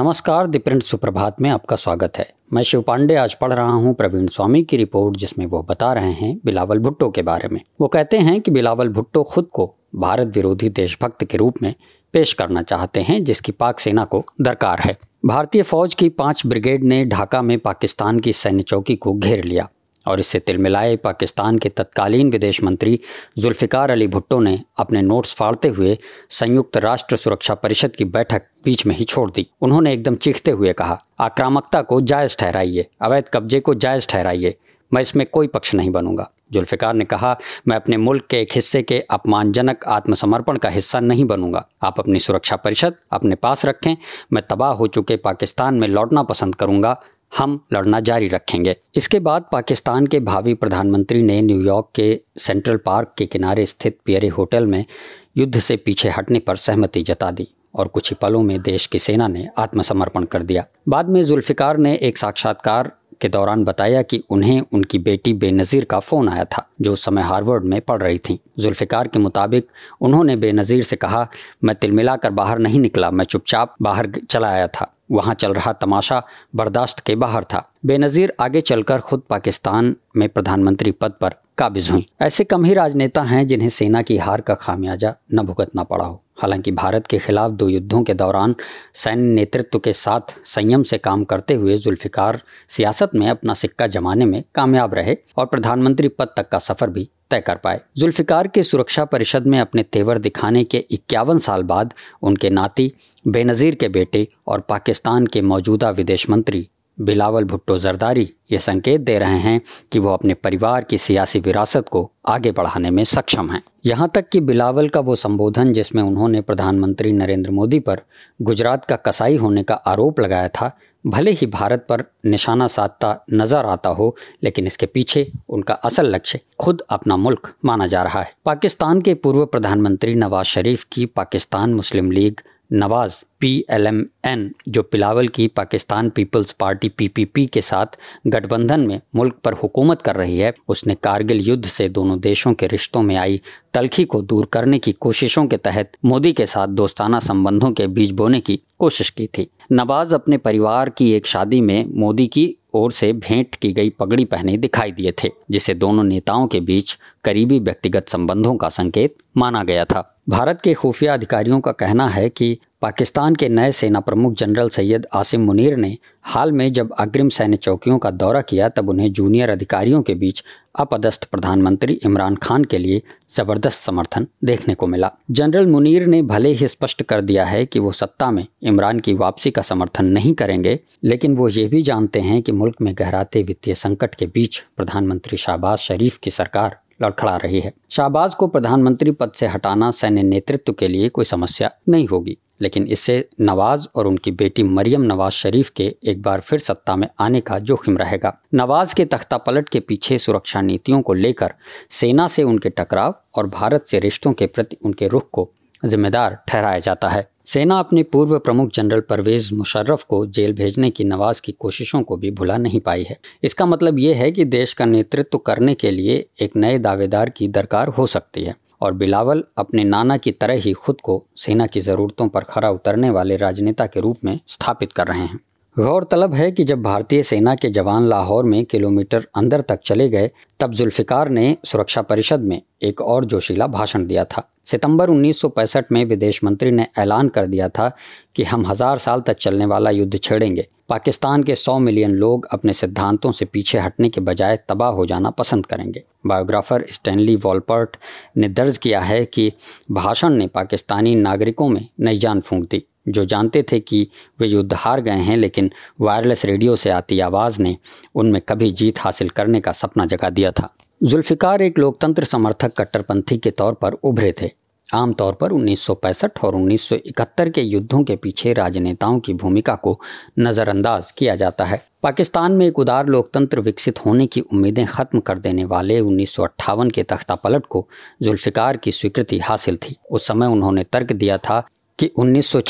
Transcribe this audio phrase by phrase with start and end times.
[0.00, 3.94] नमस्कार the print सुप्रभात में आपका स्वागत है। मैं शिव पांडे, आज पढ़ रहा हूँ
[3.94, 7.88] प्रवीण स्वामी की रिपोर्ट, जिसमें वो बता रहे हैं बिलावल भुट्टो के बारे में। वो
[7.88, 11.74] कहते हैं कि बिलावल भुट्टो खुद को भारत विरोधी देशभक्त के रूप में
[12.12, 14.96] पेश करना चाहते हैं, जिसकी पाक सेना को दरकार है।
[15.26, 19.68] भारतीय फौज की पाँच ब्रिगेड ने ढाका में पाकिस्तान की सैन्य चौकी को घेर लिया।
[20.06, 23.00] और इससे तिलमिलाए पाकिस्तान के तत्कालीन विदेश मंत्री
[23.38, 25.96] जुल्फ़िकार अली भुट्टो ने अपने नोट्स फाड़ते हुए
[26.30, 30.72] संयुक्त राष्ट्र सुरक्षा परिषद की बैठक बीच में ही छोड़ दी। उन्होंने एकदम चीखते हुए
[30.72, 34.54] कहा, आक्रामकता को जायज़ ठहराइए, अवैध कब्जे को जायज़ ठहराइए,
[34.92, 37.36] मैं इसमें कोई पक्ष नहीं बनूँगा। जुल्फ़िकार ने कहा,
[37.68, 42.18] मैं अपने मुल्क के एक हिस्से के अपमानजनक आत्मसमर्पण का हिस्सा नहीं बनूँगा। आप अपनी
[42.18, 43.96] सुरक्षा परिषद अपने पास रखें,
[44.32, 47.00] मैं तबाह हो चुके पाकिस्तान में लौटना पसंद करूँगा
[47.32, 53.14] हम लड़ना जारी रखेंगे। इसके बाद पाकिस्तान के भावी प्रधानमंत्री ने न्यूयॉर्क के सेंट्रल पार्क
[53.18, 54.84] के किनारे स्थित पियरे होटल में
[55.36, 58.98] युद्ध से पीछे हटने पर सहमति जता दी और कुछ ही पलों में देश की
[58.98, 64.22] सेना ने आत्मसमर्पण कर दिया। बाद में जुल्फ़िकार ने एक साक्षात्कार के दौरान बताया कि
[64.30, 68.18] उन्हें उनकी बेटी बेनज़ीर का फ़ोन आया था, जो उस समय हार्वर्ड में पढ़ रही
[68.18, 69.66] थी। जुल्फ़िकार के मुताबिक
[70.00, 71.26] उन्होंने बेनज़ीर से कहा,
[71.64, 76.22] मैं तिलमिलाकर बाहर नहीं निकला, मैं चुपचाप बाहर चला आया था। वहाँ चल रहा तमाशा
[76.56, 82.06] बर्दाश्त के बाहर था। बेनज़ीर आगे चलकर खुद पाकिस्तान में प्रधानमंत्री पद पर काबिज हुई।
[82.22, 86.22] ऐसे कम ही राजनेता हैं जिन्हें सेना की हार का खामियाजा न भुगतना पड़ा हो।
[86.42, 88.54] हालाँकि भारत के खिलाफ दो युद्धों के दौरान
[88.94, 94.24] सैन्य नेतृत्व के साथ संयम से काम करते हुए जुल्फ़िकार सियासत में अपना सिक्का जमाने
[94.24, 98.62] में कामयाब रहे और प्रधानमंत्री पद तक का सफ़र भी तय कर पाए। जुल्फ़िकार के
[98.62, 102.92] सुरक्षा परिषद में अपने तेवर दिखाने के इक्यावन साल बाद उनके नाती,
[103.28, 106.68] बेनज़ीर के बेटे और पाकिस्तान के मौजूदा विदेश मंत्री
[107.00, 109.60] बिलावल भुट्टो जरदारी ये संकेत दे रहे हैं
[109.92, 114.28] कि वो अपने परिवार की सियासी विरासत को आगे बढ़ाने में सक्षम हैं। यहाँ तक
[114.28, 118.00] कि बिलावल का वो संबोधन जिसमें उन्होंने प्रधानमंत्री नरेंद्र मोदी पर
[118.42, 123.66] गुजरात का कसाई होने का आरोप लगाया था, भले ही भारत पर निशाना साधता नज़र
[123.66, 124.14] आता हो,
[124.44, 129.14] लेकिन इसके पीछे उनका असल लक्ष्य खुद अपना मुल्क माना जा रहा है। पाकिस्तान के
[129.14, 132.40] पूर्व प्रधानमंत्री नवाज़ शरीफ की Pakistan Muslim League
[132.72, 137.60] Nawaz P L M N जो पिलावल की Pakistan Peoples Party P P P के
[137.60, 142.52] साथ गठबंधन में मुल्क पर हुकूमत कर रही है, उसने कारगिल युद्ध से दोनों देशों
[142.54, 143.40] के रिश्तों में आई
[143.74, 148.10] तलखी को दूर करने की कोशिशों के तहत मोदी के साथ दोस्ताना संबंधों के बीज
[148.10, 152.92] बोने की कोशिश की थी। नवाज़ अपने परिवार की एक शादी में मोदी की ओर
[152.92, 157.58] से भेंट की गई पगड़ी पहने दिखाई दिए थे, जिसे दोनों नेताओं के बीच करीबी
[157.58, 162.58] व्यक्तिगत संबंधों का संकेत माना गया था। भारत के खुफिया अधिकारियों का कहना है कि
[162.82, 167.56] पाकिस्तान के नए सेना प्रमुख जनरल सैयद आसिम मुनीर ने हाल में जब अग्रिम सैन्य
[167.56, 170.42] चौकियों का दौरा किया, तब उन्हें जूनियर अधिकारियों के बीच
[170.78, 176.52] अपदस्थ प्रधानमंत्री इमरान खान के लिए ज़बरदस्त समर्थन देखने को मिला। जनरल मुनीर ने भले
[176.52, 180.34] ही स्पष्ट कर दिया है कि वो सत्ता में इमरान की वापसी का समर्थन नहीं
[180.34, 184.62] करेंगे, लेकिन वो ये भी जानते हैं कि मुल्क में गहराते वित्तीय संकट के बीच
[184.76, 190.22] प्रधानमंत्री शाहबाज शरीफ की सरकार लड़खड़ा रही है। शाहबाज को प्रधानमंत्री पद से हटाना सैन्य
[190.22, 195.32] नेतृत्व के लिए कोई समस्या नहीं होगी, लेकिन इससे नवाज़ और उनकी बेटी मरियम नवाज़
[195.32, 199.68] शरीफ के एक बार फिर सत्ता में आने का जोखिम रहेगा। नवाज़ के तख्ता पलट
[199.68, 201.54] के पीछे सुरक्षा नीतियों को लेकर
[201.90, 205.50] सेना से उनके टकराव और भारत से रिश्तों के प्रति उनके रुख को
[205.82, 211.04] जिम्मेदार ठहराया जाता है। सेना अपने पूर्व प्रमुख जनरल परवेज मुशर्रफ को जेल भेजने की
[211.04, 214.74] नवाज़ की कोशिशों को भी भुला नहीं पाई है। इसका मतलब ये है कि देश
[214.74, 219.44] का नेतृत्व करने के लिए एक नए दावेदार की दरकार हो सकती है और बिलावल
[219.58, 223.86] अपने नाना की तरह ही खुद को सेना की ज़रूरतों पर खरा उतरने वाले राजनेता
[223.86, 225.40] के रूप में स्थापित कर रहे हैं।
[225.80, 230.30] गौरतलब है कि जब भारतीय सेना के जवान लाहौर में किलोमीटर अंदर तक चले गए,
[230.60, 236.04] तब जुल्फ़िकार ने सुरक्षा परिषद में एक और जोशीला भाषण दिया था। सितंबर 1965 में
[236.04, 237.88] विदेश मंत्री ने ऐलान कर दिया था
[238.36, 242.72] कि हम हज़ार साल तक चलने वाला युद्ध छेड़ेंगे। पाकिस्तान के 100 मिलियन लोग अपने
[242.72, 247.96] सिद्धांतों से पीछे हटने के बजाय तबाह हो जाना पसंद करेंगे। बायोग्राफर स्टैनली वॉलपर्ट
[248.36, 249.52] ने दर्ज किया है कि
[249.90, 254.06] भाषण ने पाकिस्तानी नागरिकों में नई जान फूंक दी। जो जानते थे कि
[254.40, 255.70] वे युद्ध हार गए हैं, लेकिन
[256.00, 257.76] वायरलेस रेडियो से आती आवाज़ ने
[258.14, 263.38] उनमें कभी जीत हासिल करने का सपना जगा दिया था। जुल्फ़िकार एक लोकतंत्र समर्थक कट्टरपंथी
[263.38, 264.50] के तौर पर उभरे थे।
[264.94, 270.00] आमतौर पर 1965 और 1971 के युद्धों के पीछे राजनेताओं की भूमिका को
[270.38, 275.38] नज़रअंदाज किया जाता है। पाकिस्तान में एक उदार लोकतंत्र विकसित होने की उम्मीदें खत्म कर
[275.38, 277.88] देने वाले उन्नीस सौ अट्ठावन के तख्ता पलट को
[278.22, 281.66] जुल्फ़िकार की स्वीकृति हासिल थी। उस समय उन्होंने तर्क दिया था
[282.00, 282.60] कि उन्नीस सौ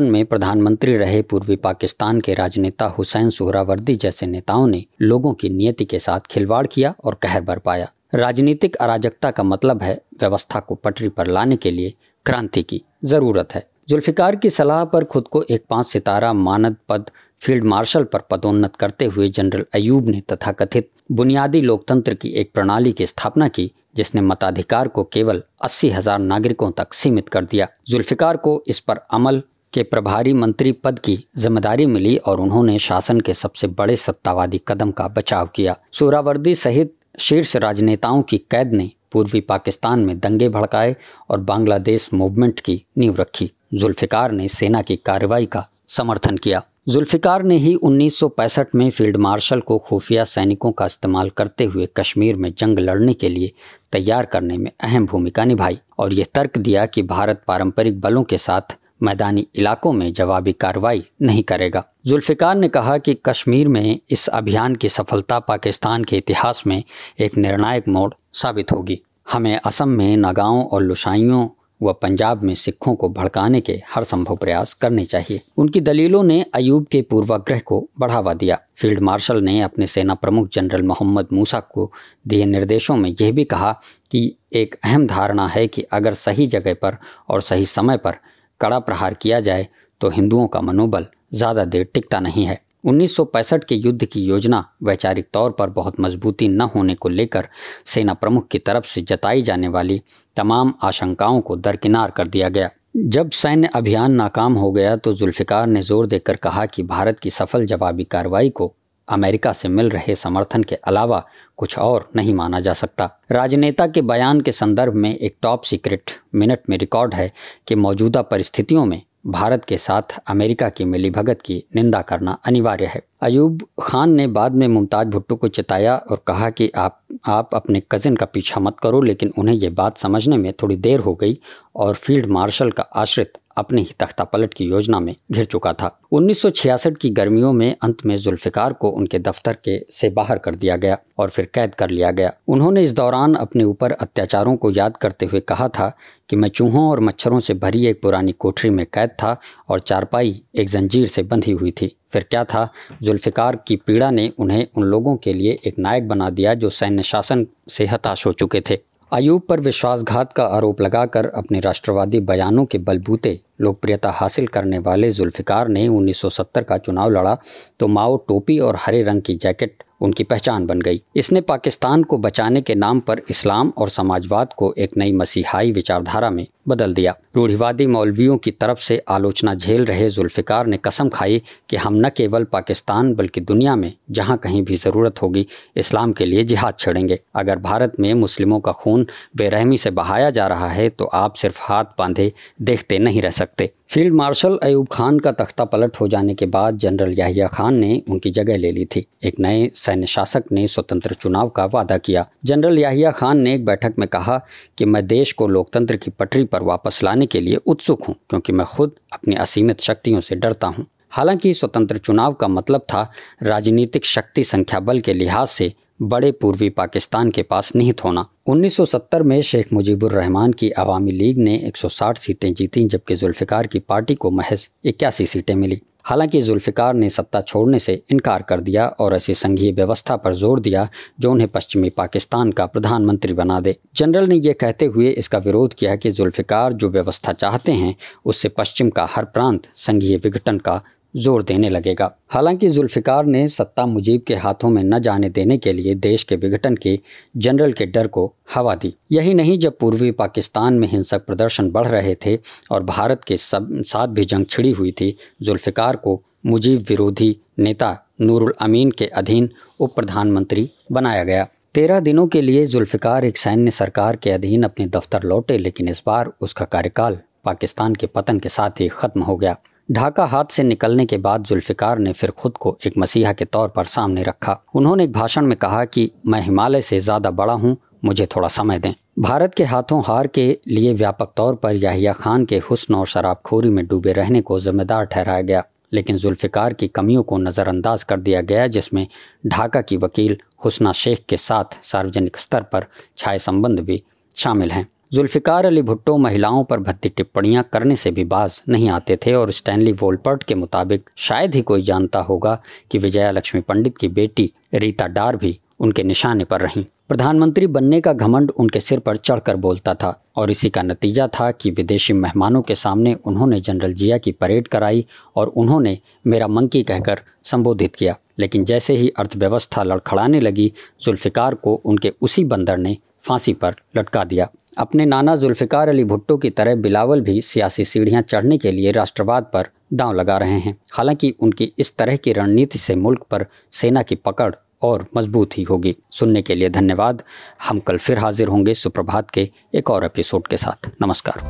[0.00, 5.84] में प्रधानमंत्री रहे पूर्वी पाकिस्तान के राजनेता हुसैन सोहरावर्दी जैसे नेताओं ने लोगों की नियति
[5.84, 11.08] के साथ खिलवाड़ किया और कहर बरपाया राजनीतिक अराजकता का मतलब है व्यवस्था को पटरी
[11.08, 11.94] पर लाने के लिए
[12.26, 17.10] क्रांति की ज़रूरत है। जुल्फिकार की सलाह पर खुद को एक पाँच सितारा मानद पद,
[17.42, 22.92] फ़ील्ड मार्शल पर पदोन्नत करते हुए जनरल अयूब ने तथाकथित बुनियादी लोकतंत्र की एक प्रणाली
[22.92, 28.36] की स्थापना की, जिसने मताधिकार को केवल अस्सी हज़ार नागरिकों तक सीमित कर दिया। जुल्फिकार
[28.36, 29.42] को इस पर अमल
[29.72, 34.90] के प्रभारी मंत्री पद की ज़िम्मेदारी मिली और उन्होंने शासन के सबसे बड़े सत्तावादी कदम
[34.90, 40.94] का बचाव किया। सोरावर्दी सहित शीर्ष राजनेताओं की कैद ने पूर्वी पाकिस्तान में दंगे भड़काए
[41.30, 47.42] और बांग्लादेश मूवमेंट की नींव रखी। जुल्फिकार ने सेना की कार्रवाई का समर्थन किया। जुल्फिकार
[47.42, 52.52] ने ही 1965 में फ़ील्ड मार्शल को खुफिया सैनिकों का इस्तेमाल करते हुए कश्मीर में
[52.58, 53.52] जंग लड़ने के लिए
[53.92, 58.38] तैयार करने में अहम भूमिका निभाई और यह तर्क दिया कि भारत पारंपरिक बलों के
[58.38, 64.28] साथ मैदानी इलाकों में जवाबी कार्रवाई नहीं करेगा। जुल्फिकार ने कहा कि कश्मीर में इस
[64.28, 66.82] अभियान की सफलता पाकिस्तान के इतिहास में
[67.20, 69.00] एक निर्णायक मोड़ साबित होगी।
[69.32, 71.48] हमें असम में नागाओं और लुसाइयों
[71.82, 76.44] व पंजाब में सिखों को भड़काने के हर संभव प्रयास करने चाहिए। उनकी दलीलों ने
[76.54, 81.60] अयूब के पूर्वाग्रह को बढ़ावा दिया। फ़ील्ड मार्शल ने अपने सेना प्रमुख जनरल मोहम्मद मूसा
[81.60, 81.92] को
[82.26, 83.80] दिए निर्देशों में यह भी कहा
[84.10, 86.96] कि एक अहम धारणा है कि अगर सही जगह पर
[87.28, 88.16] और सही समय पर
[88.60, 89.66] कड़ा प्रहार किया जाए
[90.00, 95.28] तो हिंदुओं का मनोबल ज़्यादा देर टिकता नहीं है। 1965 के युद्ध की योजना वैचारिक
[95.32, 97.48] तौर पर बहुत मजबूती न होने को लेकर
[97.86, 100.00] सेना प्रमुख की तरफ़ से जताई जाने वाली
[100.36, 105.66] तमाम आशंकाओं को दरकिनार कर दिया गया। जब सैन्य अभियान नाकाम हो गया तो जुल्फिकार
[105.66, 108.72] ने ज़ोर देकर कहा कि भारत की सफल जवाबी कार्रवाई को
[109.08, 111.24] अमेरिका से मिल रहे समर्थन के अलावा
[111.56, 116.10] कुछ और नहीं माना जा सकता। राजनेता के बयान के संदर्भ में एक टॉप सीक्रेट
[116.34, 117.32] मिनट में रिकॉर्ड है
[117.68, 123.02] कि मौजूदा परिस्थितियों में भारत के साथ अमेरिका की मिलीभगत की निंदा करना अनिवार्य है।
[123.24, 127.82] अयूब खान ने बाद में मुमताज़ भुट्टो को चिताया और कहा कि आप आप अपने
[127.92, 131.38] कजिन का पीछा मत करो, लेकिन उन्हें यह बात समझने में थोड़ी देर हो गई
[131.76, 136.00] और फ़ील्ड मार्शल का आश्रित अपने ही तख्ता पलट की योजना में घिर चुका था।
[136.12, 140.76] 1966 की गर्मियों में अंत में जुल्फिकार को उनके दफ्तर के से बाहर कर दिया
[140.76, 144.96] गया और फिर कैद कर लिया गया। उन्होंने इस दौरान अपने ऊपर अत्याचारों को याद
[144.96, 145.96] करते हुए कहा था
[146.30, 150.42] कि मैं चूहों और मच्छरों से भरी एक पुरानी कोठरी में कैद था और चारपाई
[150.54, 152.68] एक जंजीर से बंधी हुई थी। फिर क्या था?
[153.02, 157.02] जुल्फिकार की पीड़ा ने उन्हें उन लोगों के लिए एक नायक बना दिया जो सैन्य
[157.02, 158.78] शासन से हताश हो चुके थे।
[159.12, 165.10] अयूब पर विश्वासघात का आरोप लगाकर अपने राष्ट्रवादी बयानों के बलबूते लोकप्रियता हासिल करने वाले
[165.10, 167.36] जुल्फिकार ने 1970 का चुनाव लड़ा
[167.80, 172.18] तो माओ टोपी और हरे रंग की जैकेट उनकी पहचान बन गई। इसने पाकिस्तान को
[172.18, 177.14] बचाने के नाम पर इस्लाम और समाजवाद को एक नई मसीहाई विचारधारा में बदल दिया।
[177.36, 182.08] रूढ़िवादी मौलवियों की तरफ़ से आलोचना झेल रहे जुल्फिकार ने कसम खाई कि हम न
[182.08, 185.46] केवल पाकिस्तान, बल्कि दुनिया में जहाँ कहीं भी ज़रूरत होगी,
[185.76, 189.06] इस्लाम के लिए जिहाद छेड़ेंगे। अगर भारत में मुस्लिमों का खून
[189.36, 192.32] बेरहमी से बहाया जा रहा है तो आप सिर्फ़ हाथ बांधे
[192.62, 196.76] देखते नहीं रह सकते। फ़ील्ड मार्शल अयूब खान का तख्ता पलट हो जाने के बाद
[196.78, 201.14] जनरल याहिया खान ने उनकी जगह ले ली थी। एक नए सैन्य शासक ने स्वतंत्र
[201.14, 204.40] चुनाव का वादा किया। जनरल याहिया खान ने एक बैठक में कहा
[204.78, 208.52] कि मैं देश को लोकतंत्र की पटरी पर वापस लाने के लिए उत्सुक हूँ, क्योंकि
[208.52, 213.10] मैं खुद अपनी असीमित शक्तियों से डरता हूँ। हालाँकि स्वतंत्र चुनाव का मतलब था
[213.42, 215.72] राजनीतिक शक्ति संख्या बल के लिहाज से
[216.02, 221.38] बड़े पूर्वी पाकिस्तान के पास निहित होना। 1970 में शेख मुजीबुर रहमान की अवामी लीग
[221.38, 226.94] ने 160 सीटें जीतीं, जबकि जुल्फ़िकार की पार्टी को महज इक्यासी सीटें मिली। हालाँकि जुल्फ़िकार
[226.94, 230.88] ने सत्ता छोड़ने से इनकार कर दिया और ऐसी संघीय व्यवस्था पर ज़ोर दिया
[231.20, 235.74] जो उन्हें पश्चिमी पाकिस्तान का प्रधानमंत्री बना दे। जनरल ने यह कहते हुए इसका विरोध
[235.74, 237.94] किया कि जुल्फ़िकार जो व्यवस्था चाहते हैं,
[238.24, 240.80] उससे पश्चिम का हर प्रांत संघीय विघटन का
[241.14, 245.72] ज़ोर देने लगेगा। हालाँकि जुल्फिकार ने सत्ता मुजीब के हाथों में न जाने देने के
[245.72, 246.98] लिए देश के विघटन के
[247.36, 251.86] जनरल के डर को हवा दी। यही नहीं, जब पूर्वी पाकिस्तान में हिंसक प्रदर्शन बढ़
[251.86, 252.38] रहे थे
[252.70, 257.98] और भारत के सब, साथ भी जंग छिड़ी हुई थी, जुल्फिकार को मुजीब विरोधी नेता
[258.20, 259.48] नूरुल अमीन के अधीन
[259.80, 264.86] उप प्रधानमंत्री बनाया गया। तेरह दिनों के लिए जुल्फिकार एक सैन्य सरकार के अधीन अपने
[264.86, 269.36] दफ्तर लौटे, लेकिन इस बार उसका कार्यकाल पाकिस्तान के पतन के साथ ही खत्म हो
[269.36, 269.56] गया।
[269.92, 273.68] ढाका हाथ से निकलने के बाद जुल्फिकार ने फिर खुद को एक मसीहा के तौर
[273.68, 277.76] पर सामने रखा। उन्होंने एक भाषण में कहा कि, मैं हिमालय से ज़्यादा बड़ा हूँ,
[278.04, 282.44] मुझे थोड़ा समय दें। भारत के हाथों हार के लिए व्यापक तौर पर याहिया खान
[282.44, 287.22] के हुस्न और शराबखोरी में डूबे रहने को जिम्मेदार ठहराया गया, लेकिन जुल्फिकार की कमियों
[287.22, 289.06] को नज़रअंदाज कर दिया गया, जिसमें
[289.46, 292.86] ढाका की वकील हुसना शेख के साथ सार्वजनिक स्तर पर
[293.16, 294.02] छाए संबंध भी
[294.36, 299.16] शामिल हैं। जुल्फ़िकार अली भुट्टो महिलाओं पर भद्दी टिप्पणियाँ करने से भी बाज नहीं आते
[299.16, 303.98] थे और स्टैनली वोलपर्ट के मुताबिक शायद ही कोई जानता होगा कि विजया लक्ष्मी पंडित
[303.98, 308.98] की बेटी रीता डार भी उनके निशाने पर रहीं। प्रधानमंत्री बनने का घमंड उनके सिर
[308.98, 313.60] पर चढ़कर बोलता था और इसी का नतीजा था कि विदेशी मेहमानों के सामने उन्होंने
[313.60, 315.06] जनरल जिया की परेड कराई
[315.36, 321.74] और उन्होंने मेरा मंकी कहकर संबोधित किया। लेकिन जैसे ही अर्थव्यवस्था लड़खड़ाने लगी, जुल्फ़िकार को
[321.74, 326.74] उनके उसी बंदर ने फांसी पर लटका दिया। अपने नाना जुल्फ़िकार अली भुट्टो की तरह
[326.74, 331.72] बिलावल भी सियासी सीढ़ियाँ चढ़ने के लिए राष्ट्रवाद पर दांव लगा रहे हैं। हालाँकि उनकी
[331.78, 336.42] इस तरह की रणनीति से मुल्क पर सेना की पकड़ और मज़बूत ही होगी। सुनने
[336.42, 337.22] के लिए धन्यवाद।
[337.68, 341.40] हम कल फिर हाजिर होंगे सुप्रभात के एक और एपिसोड के साथ। नमस्कार।